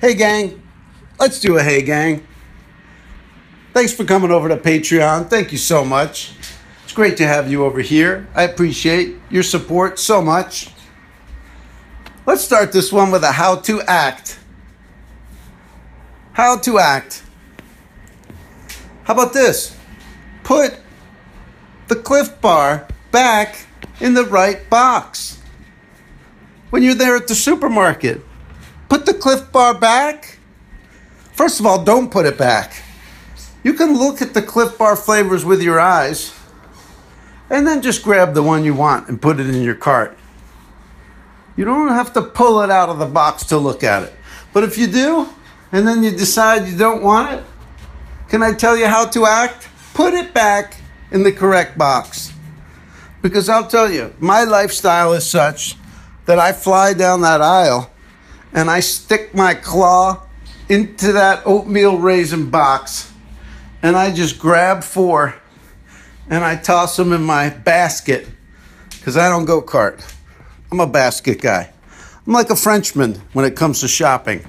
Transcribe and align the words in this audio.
Hey, 0.00 0.14
gang. 0.14 0.62
Let's 1.18 1.40
do 1.40 1.58
a 1.58 1.62
hey, 1.62 1.82
gang. 1.82 2.24
Thanks 3.72 3.92
for 3.92 4.04
coming 4.04 4.30
over 4.30 4.48
to 4.48 4.56
Patreon. 4.56 5.28
Thank 5.28 5.50
you 5.50 5.58
so 5.58 5.84
much. 5.84 6.34
It's 6.84 6.92
great 6.92 7.16
to 7.16 7.26
have 7.26 7.50
you 7.50 7.64
over 7.64 7.80
here. 7.80 8.28
I 8.32 8.44
appreciate 8.44 9.16
your 9.28 9.42
support 9.42 9.98
so 9.98 10.22
much. 10.22 10.70
Let's 12.26 12.44
start 12.44 12.70
this 12.70 12.92
one 12.92 13.10
with 13.10 13.24
a 13.24 13.32
how 13.32 13.56
to 13.56 13.82
act. 13.88 14.38
How 16.32 16.58
to 16.58 16.78
act. 16.78 17.24
How 19.02 19.14
about 19.14 19.32
this? 19.32 19.76
Put 20.44 20.78
the 21.88 21.96
Clif 21.96 22.40
Bar 22.40 22.86
back 23.10 23.66
in 23.98 24.14
the 24.14 24.26
right 24.26 24.70
box. 24.70 25.42
When 26.70 26.84
you're 26.84 26.94
there 26.94 27.16
at 27.16 27.26
the 27.26 27.34
supermarket, 27.34 28.27
put 28.88 29.06
the 29.06 29.14
Clif 29.14 29.50
Bar 29.52 29.74
back. 29.74 30.38
First 31.32 31.60
of 31.60 31.66
all, 31.66 31.84
don't 31.84 32.10
put 32.10 32.26
it 32.26 32.36
back. 32.36 32.82
You 33.62 33.74
can 33.74 33.96
look 33.96 34.22
at 34.22 34.34
the 34.34 34.42
Clif 34.42 34.78
Bar 34.78 34.96
flavors 34.96 35.44
with 35.44 35.62
your 35.62 35.78
eyes 35.80 36.34
and 37.50 37.66
then 37.66 37.82
just 37.82 38.02
grab 38.02 38.34
the 38.34 38.42
one 38.42 38.64
you 38.64 38.74
want 38.74 39.08
and 39.08 39.20
put 39.20 39.40
it 39.40 39.48
in 39.48 39.62
your 39.62 39.74
cart. 39.74 40.16
You 41.56 41.64
don't 41.64 41.88
have 41.88 42.12
to 42.12 42.22
pull 42.22 42.60
it 42.62 42.70
out 42.70 42.88
of 42.88 42.98
the 42.98 43.06
box 43.06 43.44
to 43.46 43.58
look 43.58 43.82
at 43.82 44.04
it. 44.04 44.14
But 44.52 44.64
if 44.64 44.78
you 44.78 44.86
do, 44.86 45.28
and 45.72 45.86
then 45.86 46.02
you 46.02 46.10
decide 46.10 46.68
you 46.68 46.76
don't 46.76 47.02
want 47.02 47.32
it, 47.32 47.44
can 48.28 48.42
I 48.42 48.52
tell 48.52 48.76
you 48.76 48.86
how 48.86 49.06
to 49.06 49.26
act? 49.26 49.68
Put 49.94 50.14
it 50.14 50.32
back 50.32 50.80
in 51.10 51.22
the 51.22 51.32
correct 51.32 51.76
box. 51.76 52.32
Because 53.22 53.48
I'll 53.48 53.66
tell 53.66 53.90
you, 53.90 54.14
my 54.20 54.44
lifestyle 54.44 55.12
is 55.12 55.28
such 55.28 55.76
that 56.26 56.38
I 56.38 56.52
fly 56.52 56.92
down 56.92 57.22
that 57.22 57.40
aisle 57.40 57.90
and 58.52 58.70
I 58.70 58.80
stick 58.80 59.34
my 59.34 59.54
claw 59.54 60.26
into 60.68 61.12
that 61.12 61.42
oatmeal 61.46 61.98
raisin 61.98 62.50
box 62.50 63.12
and 63.82 63.96
I 63.96 64.12
just 64.12 64.38
grab 64.38 64.82
four 64.84 65.34
and 66.28 66.44
I 66.44 66.56
toss 66.56 66.96
them 66.96 67.12
in 67.12 67.22
my 67.22 67.50
basket 67.50 68.26
because 68.90 69.16
I 69.16 69.28
don't 69.28 69.44
go 69.44 69.62
cart. 69.62 70.04
I'm 70.70 70.80
a 70.80 70.86
basket 70.86 71.40
guy. 71.40 71.72
I'm 72.26 72.32
like 72.32 72.50
a 72.50 72.56
Frenchman 72.56 73.14
when 73.32 73.44
it 73.44 73.56
comes 73.56 73.80
to 73.80 73.88
shopping. 73.88 74.44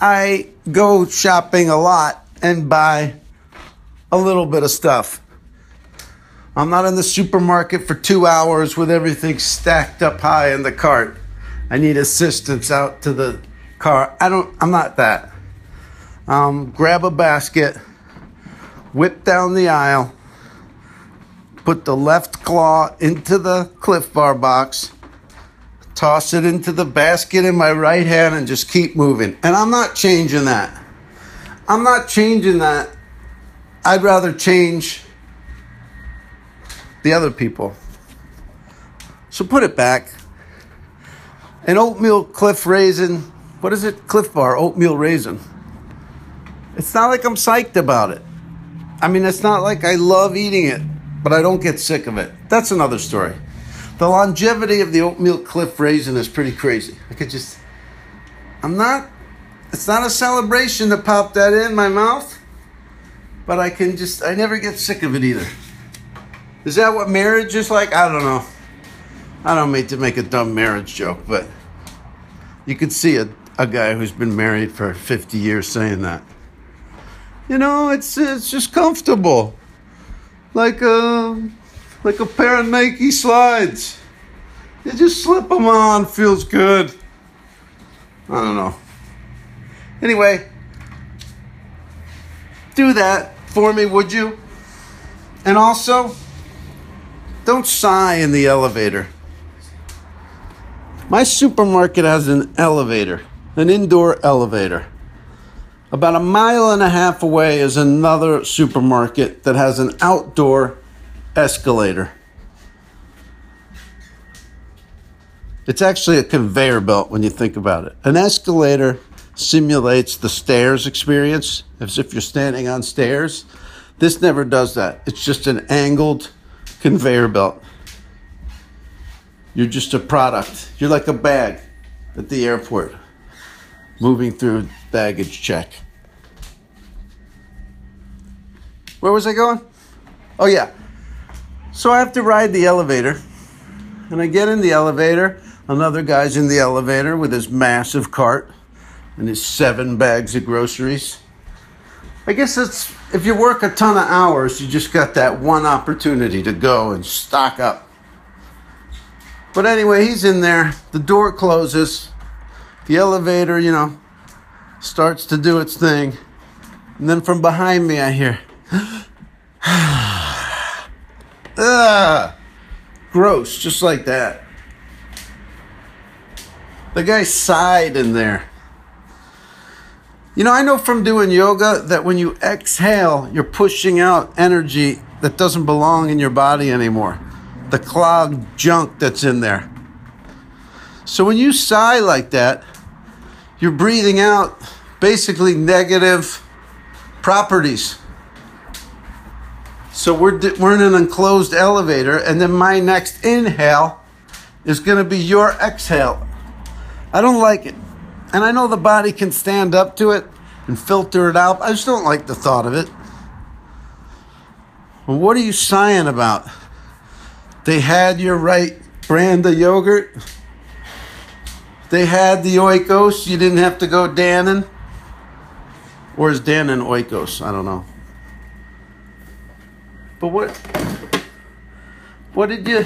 I 0.00 0.48
go 0.70 1.06
shopping 1.06 1.70
a 1.70 1.76
lot 1.76 2.26
and 2.42 2.68
buy 2.68 3.14
a 4.12 4.18
little 4.18 4.46
bit 4.46 4.62
of 4.62 4.70
stuff. 4.70 5.22
I'm 6.56 6.68
not 6.68 6.84
in 6.84 6.96
the 6.96 7.02
supermarket 7.02 7.86
for 7.86 7.94
two 7.94 8.26
hours 8.26 8.76
with 8.76 8.90
everything 8.90 9.38
stacked 9.38 10.02
up 10.02 10.20
high 10.20 10.52
in 10.52 10.62
the 10.62 10.72
cart. 10.72 11.16
I 11.70 11.78
need 11.78 11.96
assistance 11.96 12.70
out 12.70 13.00
to 13.02 13.12
the 13.12 13.40
car. 13.78 14.16
I 14.20 14.28
don't, 14.28 14.54
I'm 14.60 14.72
not 14.72 14.96
that. 14.96 15.32
Um, 16.26 16.72
grab 16.72 17.04
a 17.04 17.10
basket, 17.10 17.76
whip 18.92 19.24
down 19.24 19.54
the 19.54 19.68
aisle, 19.68 20.14
put 21.64 21.84
the 21.84 21.96
left 21.96 22.42
claw 22.42 22.94
into 22.98 23.38
the 23.38 23.70
Clif 23.80 24.12
Bar 24.12 24.34
box, 24.34 24.92
toss 25.94 26.34
it 26.34 26.44
into 26.44 26.72
the 26.72 26.84
basket 26.84 27.44
in 27.44 27.54
my 27.54 27.70
right 27.70 28.06
hand, 28.06 28.34
and 28.34 28.46
just 28.46 28.70
keep 28.70 28.96
moving. 28.96 29.38
And 29.42 29.54
I'm 29.54 29.70
not 29.70 29.94
changing 29.94 30.46
that. 30.46 30.76
I'm 31.68 31.84
not 31.84 32.08
changing 32.08 32.58
that. 32.58 32.90
I'd 33.84 34.02
rather 34.02 34.32
change 34.32 35.02
the 37.02 37.12
other 37.12 37.30
people. 37.30 37.74
So 39.30 39.44
put 39.44 39.62
it 39.62 39.76
back. 39.76 40.12
An 41.70 41.78
oatmeal 41.78 42.24
Clif 42.24 42.66
raisin. 42.66 43.18
What 43.60 43.72
is 43.72 43.84
it? 43.84 44.08
Clif 44.08 44.34
bar, 44.34 44.56
oatmeal 44.56 44.96
raisin. 44.96 45.38
It's 46.76 46.92
not 46.92 47.10
like 47.10 47.24
I'm 47.24 47.36
psyched 47.36 47.76
about 47.76 48.10
it. 48.10 48.20
I 49.00 49.06
mean, 49.06 49.24
it's 49.24 49.44
not 49.44 49.62
like 49.62 49.84
I 49.84 49.94
love 49.94 50.36
eating 50.36 50.64
it, 50.64 50.82
but 51.22 51.32
I 51.32 51.42
don't 51.42 51.62
get 51.62 51.78
sick 51.78 52.08
of 52.08 52.18
it. 52.18 52.32
That's 52.48 52.72
another 52.72 52.98
story. 52.98 53.36
The 53.98 54.08
longevity 54.08 54.80
of 54.80 54.92
the 54.92 55.02
oatmeal 55.02 55.38
Clif 55.38 55.78
raisin 55.78 56.16
is 56.16 56.28
pretty 56.28 56.50
crazy. 56.50 56.96
I 57.08 57.14
could 57.14 57.30
just, 57.30 57.56
I'm 58.64 58.76
not, 58.76 59.08
it's 59.72 59.86
not 59.86 60.04
a 60.04 60.10
celebration 60.10 60.90
to 60.90 60.98
pop 60.98 61.34
that 61.34 61.52
in 61.52 61.76
my 61.76 61.86
mouth, 61.86 62.36
but 63.46 63.60
I 63.60 63.70
can 63.70 63.96
just, 63.96 64.24
I 64.24 64.34
never 64.34 64.58
get 64.58 64.76
sick 64.76 65.04
of 65.04 65.14
it 65.14 65.22
either. 65.22 65.46
Is 66.64 66.74
that 66.74 66.92
what 66.92 67.08
marriage 67.08 67.54
is 67.54 67.70
like? 67.70 67.94
I 67.94 68.08
don't 68.10 68.24
know. 68.24 68.44
I 69.44 69.54
don't 69.54 69.70
mean 69.70 69.86
to 69.86 69.96
make 69.96 70.16
a 70.16 70.24
dumb 70.24 70.52
marriage 70.52 70.96
joke, 70.96 71.20
but 71.28 71.46
you 72.70 72.76
could 72.76 72.92
see 72.92 73.16
a, 73.16 73.28
a 73.58 73.66
guy 73.66 73.94
who's 73.94 74.12
been 74.12 74.34
married 74.36 74.70
for 74.70 74.94
50 74.94 75.36
years 75.36 75.66
saying 75.66 76.02
that. 76.02 76.22
You 77.48 77.58
know, 77.58 77.90
it's 77.90 78.16
it's 78.16 78.48
just 78.48 78.72
comfortable. 78.72 79.56
Like 80.54 80.80
a 80.80 81.50
like 82.04 82.20
a 82.20 82.26
pair 82.26 82.60
of 82.60 82.68
Nike 82.68 83.10
slides. 83.10 83.98
You 84.84 84.92
just 84.92 85.24
slip 85.24 85.48
them 85.48 85.66
on, 85.66 86.06
feels 86.06 86.44
good. 86.44 86.94
I 88.28 88.34
don't 88.34 88.54
know. 88.54 88.76
Anyway, 90.00 90.48
do 92.76 92.92
that 92.92 93.36
for 93.48 93.72
me, 93.72 93.84
would 93.84 94.12
you? 94.12 94.38
And 95.44 95.58
also, 95.58 96.14
don't 97.44 97.66
sigh 97.66 98.16
in 98.16 98.30
the 98.30 98.46
elevator. 98.46 99.08
My 101.10 101.24
supermarket 101.24 102.04
has 102.04 102.28
an 102.28 102.54
elevator, 102.56 103.22
an 103.56 103.68
indoor 103.68 104.24
elevator. 104.24 104.86
About 105.90 106.14
a 106.14 106.20
mile 106.20 106.70
and 106.70 106.80
a 106.80 106.88
half 106.88 107.24
away 107.24 107.58
is 107.58 107.76
another 107.76 108.44
supermarket 108.44 109.42
that 109.42 109.56
has 109.56 109.80
an 109.80 109.96
outdoor 110.00 110.78
escalator. 111.34 112.12
It's 115.66 115.82
actually 115.82 116.18
a 116.18 116.22
conveyor 116.22 116.80
belt 116.80 117.10
when 117.10 117.24
you 117.24 117.30
think 117.30 117.56
about 117.56 117.86
it. 117.86 117.96
An 118.04 118.16
escalator 118.16 119.00
simulates 119.34 120.16
the 120.16 120.28
stairs 120.28 120.86
experience 120.86 121.64
as 121.80 121.98
if 121.98 122.12
you're 122.12 122.20
standing 122.20 122.68
on 122.68 122.84
stairs. 122.84 123.46
This 123.98 124.22
never 124.22 124.44
does 124.44 124.74
that. 124.74 125.02
It's 125.06 125.24
just 125.24 125.48
an 125.48 125.66
angled 125.68 126.30
conveyor 126.80 127.26
belt. 127.26 127.60
You're 129.54 129.66
just 129.66 129.94
a 129.94 129.98
product. 129.98 130.72
You're 130.78 130.90
like 130.90 131.08
a 131.08 131.12
bag 131.12 131.60
at 132.16 132.28
the 132.28 132.46
airport 132.46 132.94
moving 134.00 134.32
through 134.32 134.68
baggage 134.90 135.42
check. 135.42 135.72
Where 139.00 139.12
was 139.12 139.26
I 139.26 139.32
going? 139.32 139.60
Oh, 140.38 140.46
yeah. 140.46 140.72
So 141.72 141.90
I 141.90 141.98
have 141.98 142.12
to 142.12 142.22
ride 142.22 142.52
the 142.52 142.66
elevator. 142.66 143.20
And 144.10 144.20
I 144.20 144.26
get 144.26 144.48
in 144.48 144.60
the 144.60 144.72
elevator. 144.72 145.40
Another 145.68 146.02
guy's 146.02 146.36
in 146.36 146.48
the 146.48 146.58
elevator 146.58 147.16
with 147.16 147.32
his 147.32 147.48
massive 147.48 148.10
cart 148.10 148.52
and 149.16 149.28
his 149.28 149.44
seven 149.44 149.96
bags 149.96 150.34
of 150.34 150.44
groceries. 150.44 151.18
I 152.26 152.32
guess 152.32 152.58
it's 152.58 152.92
if 153.14 153.24
you 153.24 153.34
work 153.34 153.62
a 153.62 153.70
ton 153.70 153.96
of 153.96 154.08
hours, 154.08 154.60
you 154.60 154.68
just 154.68 154.92
got 154.92 155.14
that 155.14 155.40
one 155.40 155.66
opportunity 155.66 156.42
to 156.42 156.52
go 156.52 156.92
and 156.92 157.04
stock 157.04 157.60
up. 157.60 157.89
But 159.52 159.66
anyway, 159.66 160.06
he's 160.06 160.24
in 160.24 160.40
there. 160.40 160.74
The 160.92 160.98
door 160.98 161.32
closes. 161.32 162.10
The 162.86 162.96
elevator, 162.96 163.58
you 163.58 163.72
know, 163.72 163.98
starts 164.80 165.26
to 165.26 165.36
do 165.36 165.58
its 165.58 165.76
thing. 165.76 166.16
And 166.98 167.08
then 167.08 167.20
from 167.20 167.40
behind 167.40 167.88
me, 167.88 168.00
I 168.00 168.12
hear, 168.12 168.40
Ugh. 171.56 172.34
Gross, 173.12 173.58
just 173.58 173.82
like 173.82 174.04
that. 174.04 174.44
The 176.94 177.02
guy 177.02 177.24
sighed 177.24 177.96
in 177.96 178.12
there. 178.12 178.48
You 180.36 180.44
know, 180.44 180.52
I 180.52 180.62
know 180.62 180.78
from 180.78 181.02
doing 181.02 181.30
yoga 181.30 181.82
that 181.86 182.04
when 182.04 182.18
you 182.18 182.36
exhale, 182.36 183.28
you're 183.32 183.44
pushing 183.44 183.98
out 183.98 184.32
energy 184.38 185.00
that 185.22 185.36
doesn't 185.36 185.66
belong 185.66 186.08
in 186.08 186.18
your 186.18 186.30
body 186.30 186.70
anymore. 186.70 187.18
The 187.70 187.78
clogged 187.78 188.58
junk 188.58 188.98
that's 188.98 189.24
in 189.24 189.40
there. 189.40 189.70
So 191.04 191.24
when 191.24 191.36
you 191.36 191.52
sigh 191.52 191.98
like 192.00 192.30
that, 192.30 192.64
you're 193.58 193.70
breathing 193.70 194.20
out 194.20 194.60
basically 195.00 195.54
negative 195.54 196.46
properties. 197.22 197.98
So 199.92 200.14
we're, 200.14 200.38
we're 200.58 200.74
in 200.74 200.82
an 200.82 200.94
enclosed 200.94 201.52
elevator, 201.52 202.16
and 202.16 202.40
then 202.40 202.52
my 202.52 202.80
next 202.80 203.24
inhale 203.24 204.00
is 204.64 204.80
going 204.80 204.98
to 204.98 205.04
be 205.04 205.18
your 205.18 205.50
exhale. 205.52 206.26
I 207.12 207.20
don't 207.20 207.40
like 207.40 207.66
it. 207.66 207.74
And 208.32 208.44
I 208.44 208.52
know 208.52 208.68
the 208.68 208.76
body 208.76 209.12
can 209.12 209.32
stand 209.32 209.74
up 209.74 209.96
to 209.96 210.12
it 210.12 210.24
and 210.66 210.78
filter 210.78 211.28
it 211.28 211.36
out. 211.36 211.60
I 211.60 211.70
just 211.70 211.86
don't 211.86 212.04
like 212.04 212.26
the 212.26 212.34
thought 212.34 212.66
of 212.66 212.74
it. 212.74 212.88
Well, 215.06 215.18
what 215.18 215.36
are 215.36 215.40
you 215.40 215.52
sighing 215.52 216.06
about? 216.06 216.48
They 217.64 217.80
had 217.80 218.20
your 218.20 218.36
right 218.36 218.78
brand 219.06 219.44
of 219.46 219.58
yogurt. 219.58 220.16
They 221.90 222.06
had 222.06 222.42
the 222.42 222.56
Oikos. 222.56 223.26
You 223.26 223.36
didn't 223.36 223.58
have 223.58 223.78
to 223.78 223.86
go 223.86 224.08
Dannon. 224.08 224.66
Or 226.16 226.30
is 226.30 226.40
Dannon 226.40 226.82
Oikos? 226.82 227.44
I 227.44 227.50
don't 227.50 227.64
know. 227.64 227.84
But 230.20 230.28
what 230.28 230.50
what 232.34 232.48
did 232.48 232.68
you 232.68 232.84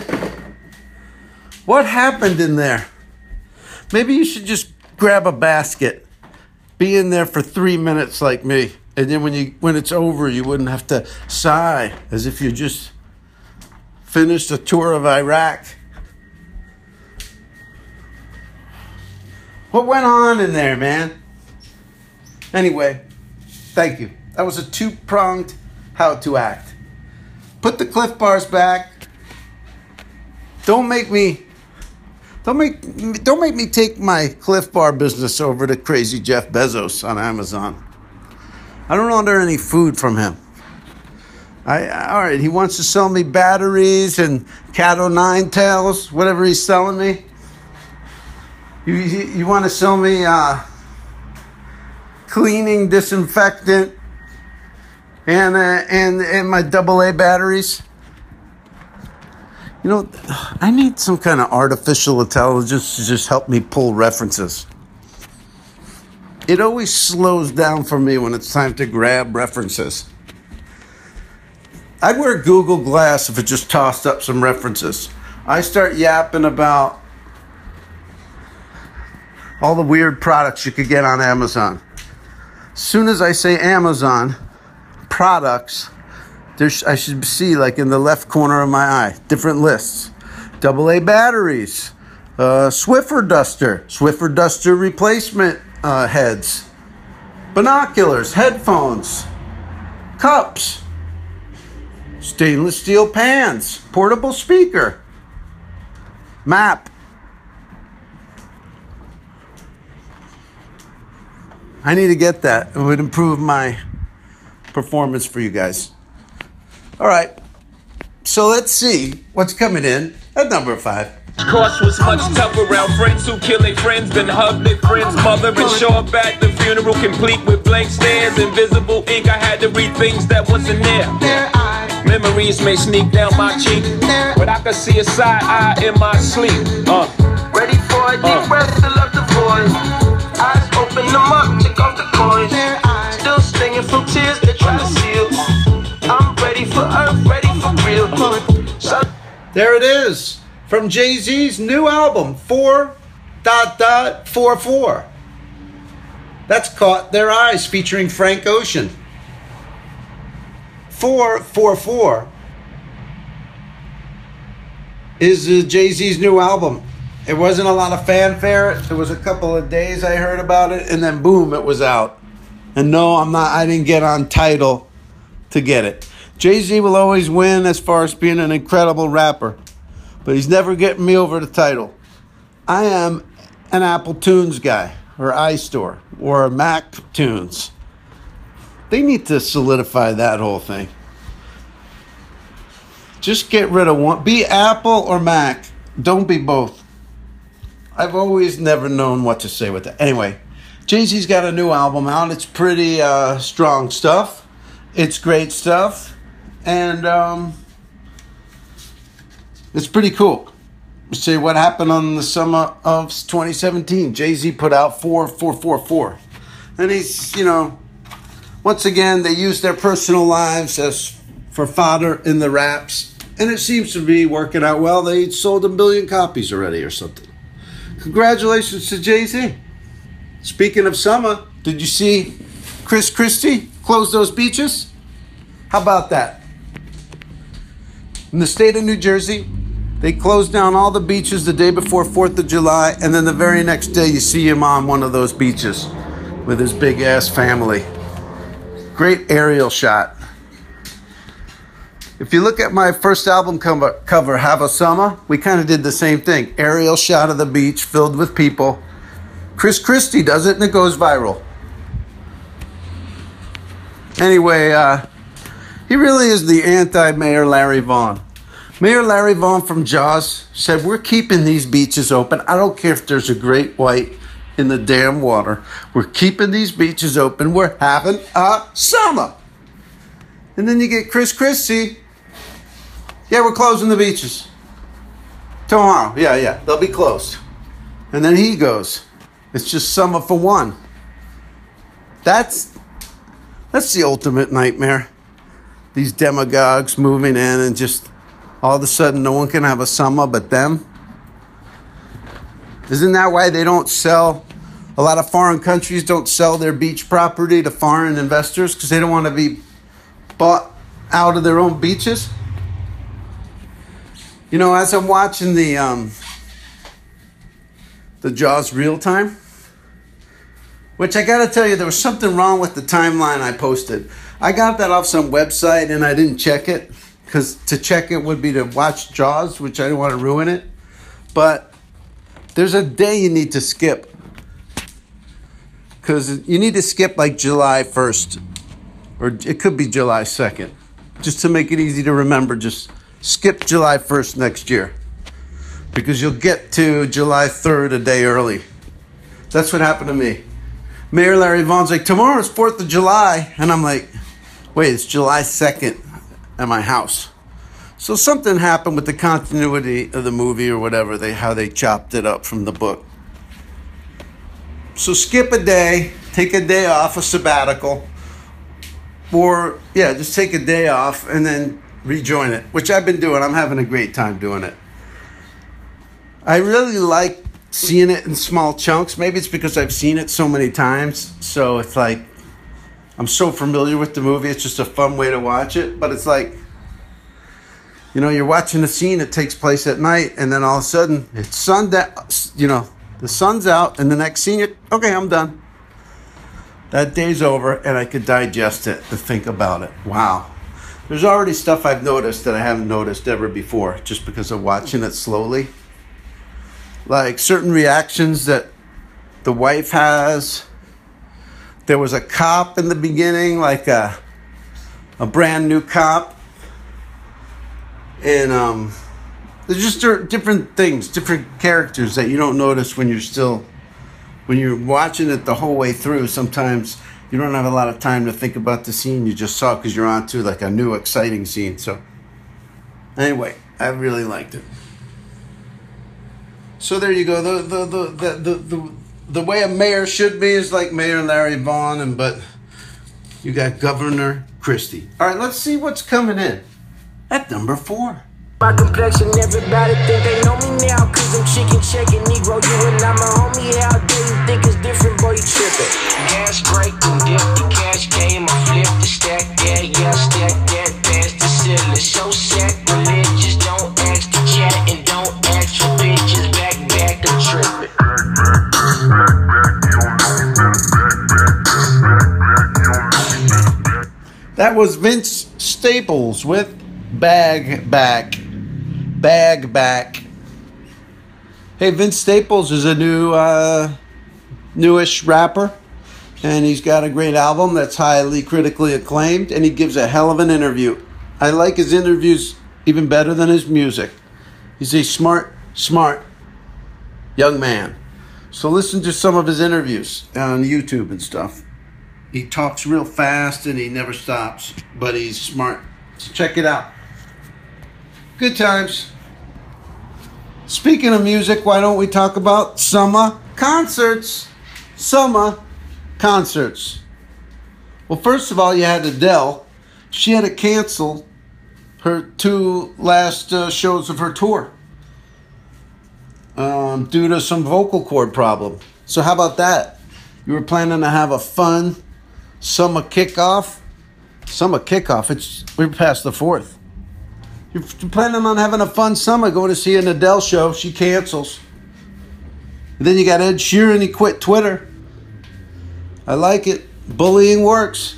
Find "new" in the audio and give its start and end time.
151.60-151.88, 166.18-166.40, 201.50-201.72, 238.84-238.96, 415.68-415.82, 430.70-430.94, 482.94-483.32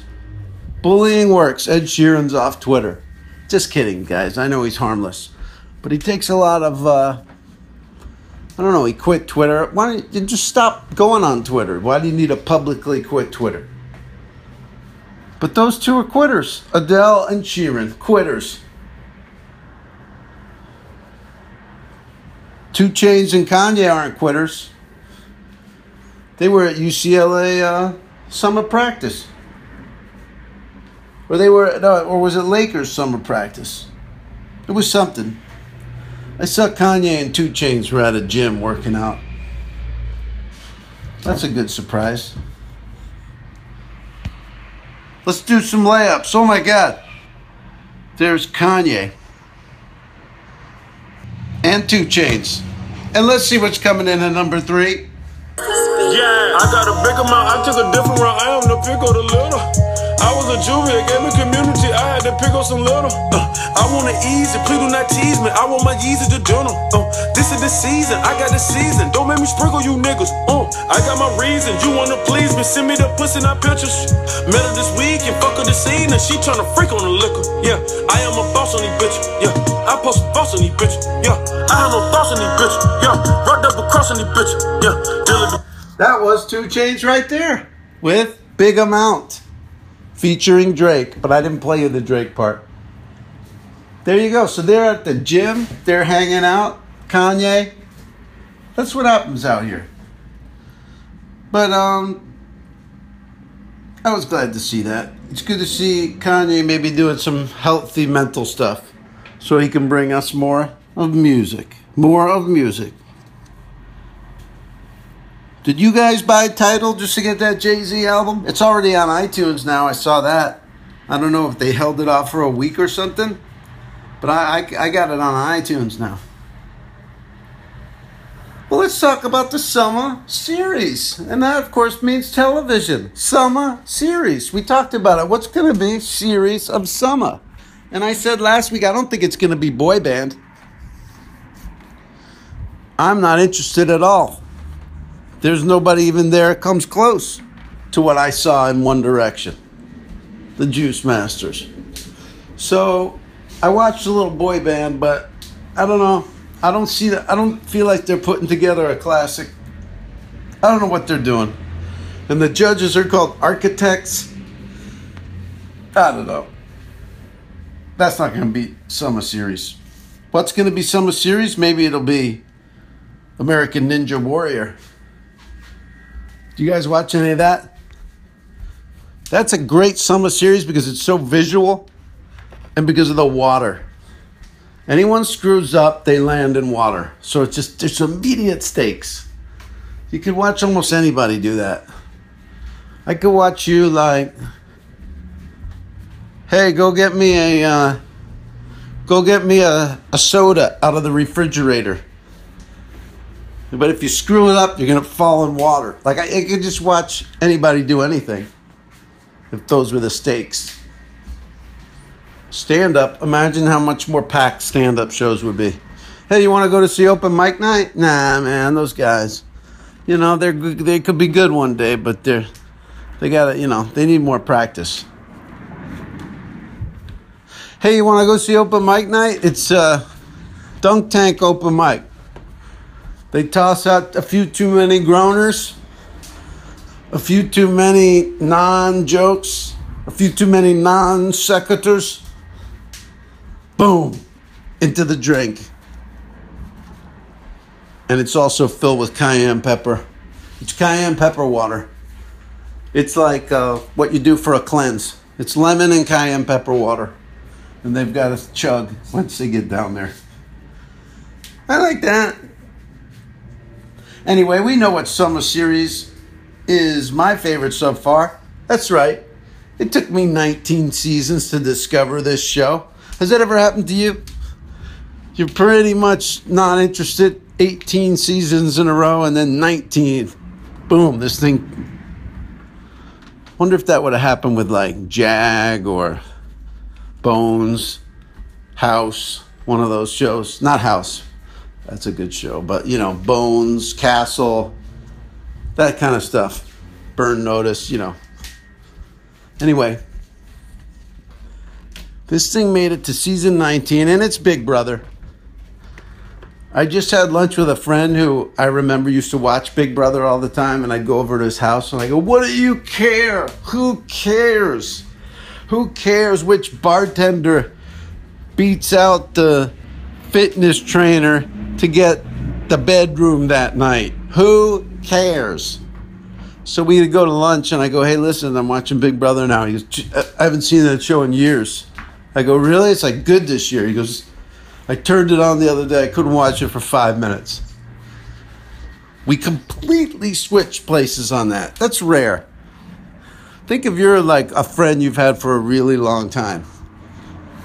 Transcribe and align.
Bullying 0.83 1.31
works. 1.31 1.67
Ed 1.69 1.85
Sheeran's 1.85 2.35
off 2.35 2.61
Twitter. 2.61 3.03
Just 3.49 3.73
kidding, 3.73 4.05
guys. 4.05 4.37
I 4.37 4.47
know 4.47 4.63
he's 4.63 4.77
harmless. 4.77 5.31
But 5.81 5.91
he 5.91 5.99
takes 5.99 6.29
a 6.29 6.37
lot 6.37 6.63
of. 6.63 6.87
Uh, 6.87 7.23
I 8.59 8.63
don't 8.63 8.75
know. 8.75 8.85
He 8.85 8.93
quit 8.93 9.27
Twitter. 9.27 9.71
Why 9.73 9.87
don't 9.87 10.13
you 10.13 10.21
just 10.21 10.45
stop 10.45 10.95
going 10.95 11.25
on 11.25 11.45
Twitter? 11.45 11.81
Why 11.81 11.99
do 11.99 12.09
you 12.09 12.13
need 12.15 12.29
to 12.29 12.37
publicly 12.37 13.03
quit 13.03 13.33
Twitter? 13.33 13.67
But 15.41 15.55
those 15.55 15.79
two 15.79 15.97
are 15.97 16.05
quitters. 16.05 16.65
Adele 16.75 17.25
and 17.25 17.43
Sheeran, 17.43 17.99
quitters. 17.99 18.61
2 22.77 22.91
Chainz 22.91 23.33
and 23.33 23.49
Kanye 23.49 23.91
aren't 23.91 24.19
quitters. 24.19 24.69
They 26.37 26.47
were 26.47 26.67
at 26.67 26.77
UCLA 26.77 27.63
uh, 27.63 27.95
summer 28.29 28.63
practice. 28.63 29.27
Or 31.31 31.39
they 31.39 31.49
were, 31.49 31.71
or 32.05 32.21
was 32.21 32.37
it 32.37 32.43
Lakers 32.43 32.93
summer 32.93 33.17
practice? 33.17 33.89
It 34.69 34.73
was 34.73 34.91
something. 34.91 35.41
I 36.39 36.45
saw 36.45 36.69
Kanye 36.69 37.23
and 37.23 37.35
2 37.35 37.49
Chainz 37.49 37.91
were 37.91 38.03
at 38.03 38.15
a 38.15 38.21
gym 38.21 38.61
working 38.61 38.95
out. 38.95 39.21
That's 41.23 41.45
a 41.45 41.49
good 41.49 41.71
surprise. 41.71 42.35
Let's 45.25 45.41
do 45.41 45.63
some 45.63 45.85
layups. 45.85 46.35
Oh 46.35 46.45
my 46.45 46.61
God. 46.61 47.03
There's 48.19 48.47
Kanye 48.47 49.13
and 51.65 51.89
Two 51.89 52.05
Chainz. 52.05 52.66
And 53.17 53.27
let's 53.27 53.47
see 53.47 53.57
what's 53.57 53.79
coming 53.79 54.09
in 54.09 54.21
at 54.21 54.33
number 54.33 54.61
three. 54.61 55.09
Yeah, 55.57 55.65
I 55.65 56.69
got 56.71 56.87
a 56.87 57.03
big 57.03 57.19
amount. 57.19 57.49
I 57.49 57.65
took 57.65 57.77
a 57.83 57.91
different 57.91 58.21
route. 58.21 58.43
I 58.43 58.59
am 58.59 58.69
the 58.69 58.77
pick 58.85 59.01
of 59.01 59.15
the 59.15 59.23
little. 59.23 59.86
I 60.21 60.31
was 60.35 60.47
a 60.49 60.59
juvie, 60.65 60.95
gave 61.09 61.23
me 61.23 61.31
community. 61.37 61.93
I 61.93 62.17
had 62.17 62.23
to 62.25 62.33
pick 62.41 62.53
up 62.57 62.65
some 62.65 62.81
little. 62.81 63.13
Uh, 63.33 63.45
I 63.77 63.85
want 63.93 64.09
to 64.09 64.17
ease 64.25 64.55
it, 64.57 64.63
please 64.65 64.81
do 64.81 64.89
not 64.89 65.09
tease 65.09 65.39
me. 65.41 65.51
I 65.53 65.65
want 65.69 65.85
my 65.85 65.95
Yeezy 65.97 66.29
to 66.33 66.41
journal. 66.45 66.73
Uh, 66.93 67.05
this 67.37 67.53
is 67.53 67.61
the 67.61 67.69
season, 67.69 68.17
I 68.25 68.33
got 68.41 68.51
the 68.51 68.59
season. 68.59 69.13
Don't 69.13 69.29
make 69.29 69.39
me 69.39 69.47
sprinkle 69.47 69.83
you 69.83 69.97
niggas. 70.01 70.33
Uh, 70.49 70.67
I 70.89 70.99
got 71.05 71.21
my 71.21 71.31
reasons. 71.37 71.83
You 71.85 71.93
wanna 71.93 72.17
please 72.25 72.57
me? 72.57 72.65
Send 72.65 72.89
me 72.89 72.97
the 72.97 73.09
pussy, 73.21 73.41
not 73.41 73.61
pictures. 73.61 73.93
Met 74.49 74.63
her 74.63 74.75
this 74.75 74.91
week 74.97 75.21
and 75.29 75.37
fuck 75.43 75.57
her 75.61 75.65
this 75.65 75.85
evening. 75.89 76.19
She 76.19 76.41
tryna 76.41 76.65
freak 76.75 76.93
on 76.93 77.05
the 77.05 77.13
liquor. 77.13 77.45
Yeah, 77.63 77.79
I 78.09 78.25
am 78.25 78.35
a 78.37 78.45
boss 78.57 78.75
on 78.75 78.81
these 78.83 78.97
bitches. 79.01 79.25
Yeah, 79.41 79.53
I 79.85 80.01
post 80.03 80.25
boss 80.33 80.57
on 80.57 80.61
these 80.65 80.75
bitches. 80.81 81.05
Yeah, 81.23 81.37
I 81.69 81.75
have 81.85 81.93
no 81.93 82.01
thoughts 82.11 82.33
on 82.33 82.39
these 82.41 82.57
bitches. 82.57 82.83
Yeah, 83.05 83.17
rocked 83.45 83.67
up 83.67 83.77
across 83.79 84.11
on 84.11 84.17
these 84.19 84.33
bitches. 84.33 84.61
Yeah. 84.83 85.63
That 85.99 86.21
was 86.21 86.47
Two 86.47 86.65
Chainz 86.65 87.05
right 87.05 87.27
there 87.27 87.69
with 88.03 88.39
Big 88.59 88.77
Amount 88.77 89.41
featuring 90.17 90.75
Drake, 90.75 91.21
but 91.21 91.31
I 91.31 91.41
didn't 91.41 91.61
play 91.61 91.81
you 91.81 91.89
the 91.89 92.01
Drake 92.01 92.35
part. 92.35 92.67
There 94.05 94.19
you 94.19 94.31
go. 94.31 94.47
So 94.47 94.63
they're 94.63 94.85
at 94.85 95.05
the 95.05 95.15
gym, 95.15 95.67
they're 95.85 96.05
hanging 96.05 96.45
out. 96.45 96.81
Kanye. 97.09 97.73
That's 98.75 98.95
what 98.95 99.07
happens 99.07 99.45
out 99.45 99.65
here. 99.65 99.87
But 101.51 101.71
um 101.71 102.23
I 104.05 104.13
was 104.13 104.25
glad 104.25 104.53
to 104.53 104.61
see 104.61 104.83
that. 104.83 105.13
It's 105.31 105.43
good 105.43 105.59
to 105.59 105.67
see 105.67 106.17
Kanye 106.19 106.65
maybe 106.65 106.91
doing 106.91 107.19
some 107.19 107.49
healthy 107.49 108.07
mental 108.07 108.45
stuff 108.45 108.93
so 109.39 109.59
he 109.59 109.69
can 109.69 109.89
bring 109.89 110.13
us 110.13 110.33
more 110.33 110.71
of 110.97 111.15
music. 111.15 111.77
More 111.97 112.29
of 112.29 112.49
music. 112.49 112.93
Did 115.67 115.81
you 115.81 115.93
guys 115.93 116.23
buy 116.23 116.47
Tidal 116.47 116.95
just 116.95 117.17
to 117.17 117.23
get 117.23 117.41
that 117.41 117.59
Jay 117.59 117.83
Z 117.83 118.07
album? 118.07 118.45
It's 118.47 118.63
already 118.63 118.95
on 118.95 119.09
iTunes 119.09 119.67
now. 119.67 119.89
I 119.89 119.93
saw 119.95 120.21
that. 120.21 120.63
I 121.09 121.19
don't 121.19 121.33
know 121.33 121.51
if 121.51 121.59
they 121.59 121.73
held 121.73 122.01
it 122.01 122.07
off 122.07 122.31
for 122.31 122.41
a 122.41 122.49
week 122.49 122.79
or 122.79 122.87
something, 122.87 123.37
but 124.21 124.31
I, 124.31 124.61
I, 124.61 124.85
I 124.85 124.89
got 124.91 125.11
it 125.11 125.19
on 125.19 125.61
iTunes 125.61 125.99
now. 125.99 126.21
Well, 128.71 128.79
let's 128.79 129.01
talk 129.01 129.25
about 129.25 129.51
the 129.51 129.59
summer 129.59 130.23
series. 130.29 131.19
And 131.19 131.43
that, 131.43 131.65
of 131.65 131.73
course, 131.73 132.01
means 132.01 132.31
television. 132.31 133.13
Summer 133.17 133.83
series. 133.85 134.53
We 134.53 134.63
talked 134.63 134.95
about 134.95 135.19
it. 135.19 135.29
What's 135.29 135.49
going 135.49 135.75
to 135.75 135.81
be 135.81 135.99
series 135.99 136.71
of 136.71 136.89
summer? 136.89 137.41
And 137.91 138.05
I 138.05 138.13
said 138.13 138.41
last 138.41 138.71
week, 138.71 138.85
I 138.85 138.93
don't 138.93 139.11
think 139.11 139.25
it's 139.25 139.35
going 139.35 139.51
to 139.51 139.57
be 139.57 139.71
boy 139.71 139.99
band. 139.99 140.37
I'm 143.01 143.21
not 143.21 143.41
interested 143.41 143.91
at 143.91 144.05
all. 144.05 144.45
There's 145.47 145.63
nobody 145.63 146.03
even 146.03 146.31
there 146.31 146.57
comes 146.57 146.87
close 146.87 147.41
to 147.93 148.03
what 148.03 148.19
I 148.19 148.31
saw 148.31 148.69
in 148.69 148.83
One 148.83 149.01
Direction, 149.01 149.57
the 150.57 150.67
Juice 150.67 151.05
Masters. 151.05 151.69
So 152.57 153.21
I 153.63 153.69
watched 153.69 154.07
a 154.07 154.11
little 154.11 154.33
boy 154.33 154.59
band, 154.59 154.99
but 154.99 155.31
I 155.77 155.87
don't 155.87 156.01
know. 156.01 156.27
I 156.65 156.73
don't 156.73 156.89
see 156.89 157.11
that. 157.11 157.31
I 157.31 157.37
don't 157.37 157.61
feel 157.61 157.87
like 157.87 158.07
they're 158.07 158.17
putting 158.17 158.49
together 158.49 158.91
a 158.91 158.97
classic. 158.97 159.49
I 160.65 160.69
don't 160.69 160.81
know 160.81 160.89
what 160.89 161.07
they're 161.07 161.17
doing. 161.17 161.57
And 162.29 162.43
the 162.43 162.49
judges 162.49 162.97
are 162.97 163.05
called 163.05 163.39
architects. 163.41 164.35
I 165.95 166.11
don't 166.11 166.27
know. 166.27 166.49
That's 167.97 168.19
not 168.19 168.35
going 168.35 168.53
to 168.53 168.53
be 168.53 168.75
Summer 168.89 169.21
Series. 169.21 169.77
What's 170.33 170.51
going 170.51 170.69
to 170.69 170.75
be 170.75 170.83
Summer 170.83 171.13
Series? 171.13 171.57
Maybe 171.57 171.87
it'll 171.87 172.01
be 172.01 172.43
American 173.39 173.89
Ninja 173.89 174.21
Warrior. 174.21 174.77
Do 176.57 176.65
you 176.65 176.71
guys 176.71 176.89
watch 176.89 177.15
any 177.15 177.31
of 177.31 177.39
that? 177.39 177.77
That's 179.31 179.53
a 179.53 179.59
great 179.59 179.99
summer 179.99 180.31
series 180.31 180.65
because 180.65 180.89
it's 180.89 181.03
so 181.03 181.19
visual 181.19 181.89
and 182.77 182.87
because 182.87 183.11
of 183.11 183.17
the 183.17 183.27
water. 183.27 183.85
Anyone 184.89 185.25
screws 185.25 185.75
up, 185.75 186.05
they 186.07 186.19
land 186.19 186.57
in 186.57 186.71
water. 186.71 187.13
So 187.21 187.43
it's 187.43 187.57
just 187.57 187.81
there's 187.81 188.01
immediate 188.01 188.63
stakes. 188.63 189.29
You 190.11 190.19
could 190.19 190.35
watch 190.35 190.63
almost 190.63 190.93
anybody 190.93 191.39
do 191.39 191.57
that. 191.57 191.85
I 193.05 193.15
could 193.15 193.33
watch 193.33 193.69
you 193.69 193.91
like, 193.91 194.35
hey, 196.49 196.73
go 196.73 196.93
get 196.93 197.15
me 197.15 197.63
a, 197.63 197.69
uh, 197.69 198.01
go 199.07 199.23
get 199.23 199.45
me 199.45 199.61
a, 199.61 200.01
a 200.13 200.19
soda 200.19 200.79
out 200.83 200.95
of 200.95 201.03
the 201.03 201.11
refrigerator. 201.11 202.01
But 203.73 203.91
if 203.91 204.03
you 204.03 204.09
screw 204.09 204.51
it 204.51 204.57
up, 204.57 204.79
you're 204.79 204.89
gonna 204.89 205.03
fall 205.03 205.45
in 205.45 205.57
water. 205.57 205.99
Like 206.05 206.19
I, 206.19 206.25
I 206.25 206.45
could 206.45 206.63
just 206.63 206.81
watch 206.81 207.25
anybody 207.41 207.83
do 207.83 208.03
anything. 208.03 208.47
If 209.53 209.67
those 209.67 209.93
were 209.93 210.01
the 210.01 210.11
stakes. 210.11 210.81
Stand 212.51 212.97
up. 212.97 213.23
Imagine 213.23 213.67
how 213.67 213.79
much 213.79 214.09
more 214.09 214.23
packed 214.23 214.63
stand 214.63 214.99
up 214.99 215.11
shows 215.11 215.43
would 215.45 215.57
be. 215.57 215.75
Hey, 216.29 216.43
you 216.43 216.51
want 216.51 216.65
to 216.65 216.71
go 216.71 216.81
to 216.81 216.89
see 216.89 217.07
open 217.07 217.35
mic 217.37 217.61
night? 217.61 217.95
Nah, 217.97 218.41
man, 218.41 218.75
those 218.75 218.93
guys. 218.93 219.45
You 220.07 220.17
know, 220.17 220.37
they're 220.37 220.53
they 220.53 221.01
could 221.01 221.19
be 221.19 221.29
good 221.29 221.51
one 221.51 221.77
day, 221.77 221.97
but 221.97 222.23
they're 222.25 222.47
they 223.21 223.31
gotta 223.31 223.59
you 223.59 223.67
know 223.67 223.85
they 223.85 224.07
need 224.07 224.21
more 224.21 224.39
practice. 224.39 225.05
Hey, 227.81 227.97
you 227.97 228.05
want 228.05 228.23
to 228.23 228.27
go 228.27 228.37
see 228.37 228.57
open 228.57 228.85
mic 228.85 229.09
night? 229.09 229.45
It's 229.45 229.71
uh, 229.71 230.09
Dunk 230.81 231.11
Tank 231.11 231.43
open 231.43 231.77
mic. 231.77 232.03
They 233.37 233.47
toss 233.47 233.87
out 233.87 234.17
a 234.17 234.23
few 234.23 234.47
too 234.47 234.77
many 234.77 234.99
groaners, 234.99 235.77
a 237.13 237.19
few 237.19 237.47
too 237.47 237.71
many 237.71 238.31
non 238.41 239.07
jokes, 239.07 239.77
a 240.07 240.11
few 240.11 240.31
too 240.31 240.47
many 240.47 240.73
non 240.73 241.33
sequiturs. 241.33 242.27
Boom, 243.77 244.19
into 244.81 245.05
the 245.05 245.19
drink. 245.19 245.61
And 248.09 248.21
it's 248.21 248.35
also 248.35 248.69
filled 248.69 249.01
with 249.01 249.15
cayenne 249.15 249.61
pepper. 249.61 250.07
It's 250.63 250.73
cayenne 250.73 251.17
pepper 251.17 251.47
water. 251.47 251.91
It's 252.95 253.19
like 253.19 253.53
uh, 253.53 253.77
what 253.97 254.15
you 254.15 254.19
do 254.19 254.39
for 254.39 254.55
a 254.55 254.61
cleanse. 254.61 255.21
It's 255.39 255.59
lemon 255.59 255.93
and 255.93 256.07
cayenne 256.07 256.47
pepper 256.47 256.73
water. 256.73 257.13
And 257.85 257.95
they've 257.95 258.15
got 258.15 258.35
to 258.39 258.53
chug 258.55 258.95
once 259.13 259.37
they 259.37 259.49
get 259.49 259.69
down 259.69 259.93
there. 259.93 260.15
I 261.69 261.77
like 261.77 262.01
that. 262.01 262.35
Anyway, 264.27 264.59
we 264.59 264.75
know 264.75 264.91
what 264.91 265.07
summer 265.07 265.41
series 265.41 266.11
is 266.67 267.13
my 267.13 267.37
favorite 267.37 267.73
so 267.73 267.95
far. 267.95 268.41
That's 268.67 268.91
right. 268.91 269.23
It 269.79 269.93
took 269.93 270.11
me 270.11 270.27
19 270.27 270.91
seasons 270.91 271.51
to 271.51 271.61
discover 271.61 272.21
this 272.21 272.45
show. 272.45 272.89
Has 273.21 273.31
that 273.31 273.41
ever 273.41 273.57
happened 273.57 273.87
to 273.87 273.95
you? 273.95 274.25
You're 275.37 275.49
pretty 275.49 275.95
much 275.95 276.45
not 276.47 276.79
interested 276.79 277.41
18 277.61 278.17
seasons 278.17 278.79
in 278.79 278.89
a 278.89 278.95
row 278.95 279.23
and 279.23 279.37
then 279.37 279.61
19. 279.61 280.33
Boom, 280.89 281.21
this 281.21 281.39
thing. 281.39 281.93
Wonder 283.59 283.77
if 283.77 283.87
that 283.87 284.03
would 284.03 284.13
have 284.13 284.23
happened 284.23 284.57
with 284.57 284.71
like 284.71 285.09
Jag 285.09 285.87
or 285.87 286.21
Bones, 287.23 288.01
House, 288.75 289.45
one 289.67 289.81
of 289.81 289.89
those 289.89 290.13
shows. 290.13 290.61
Not 290.61 290.81
House, 290.81 291.23
that's 291.87 292.07
a 292.07 292.13
good 292.13 292.35
show. 292.35 292.61
But 292.61 292.87
you 292.87 292.99
know, 292.99 293.15
Bones, 293.15 293.93
Castle, 293.93 294.75
that 295.77 295.99
kind 295.99 296.15
of 296.15 296.23
stuff. 296.23 296.63
Burn 297.17 297.45
Notice, 297.45 297.91
you 297.91 297.99
know. 297.99 298.15
Anyway, 299.61 299.99
this 302.27 302.53
thing 302.53 302.73
made 302.73 302.93
it 302.93 303.05
to 303.05 303.15
season 303.15 303.57
19 303.57 304.09
and 304.09 304.23
it's 304.23 304.37
Big 304.37 304.67
Brother. 304.67 305.03
I 306.75 306.85
just 306.85 307.11
had 307.11 307.33
lunch 307.33 307.57
with 307.57 307.71
a 307.71 307.77
friend 307.77 308.17
who 308.17 308.53
I 308.59 308.65
remember 308.65 309.09
used 309.09 309.31
to 309.31 309.39
watch 309.39 309.75
Big 309.75 309.95
Brother 309.95 310.25
all 310.25 310.39
the 310.39 310.51
time, 310.51 310.85
and 310.85 310.93
I'd 310.93 311.07
go 311.07 311.21
over 311.21 311.39
to 311.39 311.45
his 311.45 311.59
house 311.59 311.95
and 311.95 312.03
I 312.03 312.09
go, 312.09 312.19
What 312.19 312.45
do 312.45 312.55
you 312.55 312.77
care? 312.77 313.47
Who 313.69 314.03
cares? 314.09 315.05
Who 315.69 315.89
cares 315.91 316.45
which 316.45 316.83
bartender 316.83 317.73
beats 318.57 318.93
out 318.93 319.35
the 319.35 319.73
fitness 320.31 320.79
trainer 320.79 321.49
to 321.79 321.89
get 321.89 322.23
the 322.69 322.79
bedroom 322.79 323.49
that 323.49 323.77
night? 323.77 324.13
Who 324.31 324.87
cares? 325.03 325.79
So 326.65 326.83
we 326.83 327.07
go 327.07 327.25
to 327.25 327.33
lunch, 327.33 327.71
and 327.73 327.81
I 327.81 327.89
go, 327.89 328.03
"Hey, 328.03 328.17
listen, 328.17 328.57
I'm 328.57 328.69
watching 328.69 328.99
Big 328.99 329.21
Brother 329.21 329.47
now." 329.47 329.67
He 329.67 329.75
goes, 329.75 329.85
uh, 330.15 330.25
"I 330.39 330.45
haven't 330.45 330.63
seen 330.63 330.83
that 330.85 331.03
show 331.03 331.23
in 331.23 331.33
years." 331.33 331.87
I 332.35 332.43
go, 332.43 332.57
"Really? 332.57 332.91
It's 332.91 333.05
like 333.05 333.25
good 333.25 333.47
this 333.47 333.71
year." 333.71 333.87
He 333.87 333.95
goes, 333.95 334.25
"I 334.89 334.97
turned 334.97 335.31
it 335.31 335.39
on 335.39 335.61
the 335.61 335.71
other 335.71 335.87
day. 335.87 336.05
I 336.05 336.09
couldn't 336.09 336.33
watch 336.33 336.63
it 336.63 336.69
for 336.69 336.81
five 336.81 337.19
minutes." 337.19 337.63
We 339.27 339.37
completely 339.37 340.35
switch 340.35 340.87
places 340.87 341.31
on 341.33 341.49
that. 341.51 341.77
That's 341.77 342.03
rare. 342.03 342.47
Think 343.67 343.85
if 343.85 343.95
you're 343.95 344.21
like 344.21 344.53
a 344.53 344.63
friend 344.63 345.03
you've 345.03 345.17
had 345.17 345.41
for 345.41 345.55
a 345.55 345.59
really 345.59 345.97
long 345.97 346.31
time. 346.31 346.65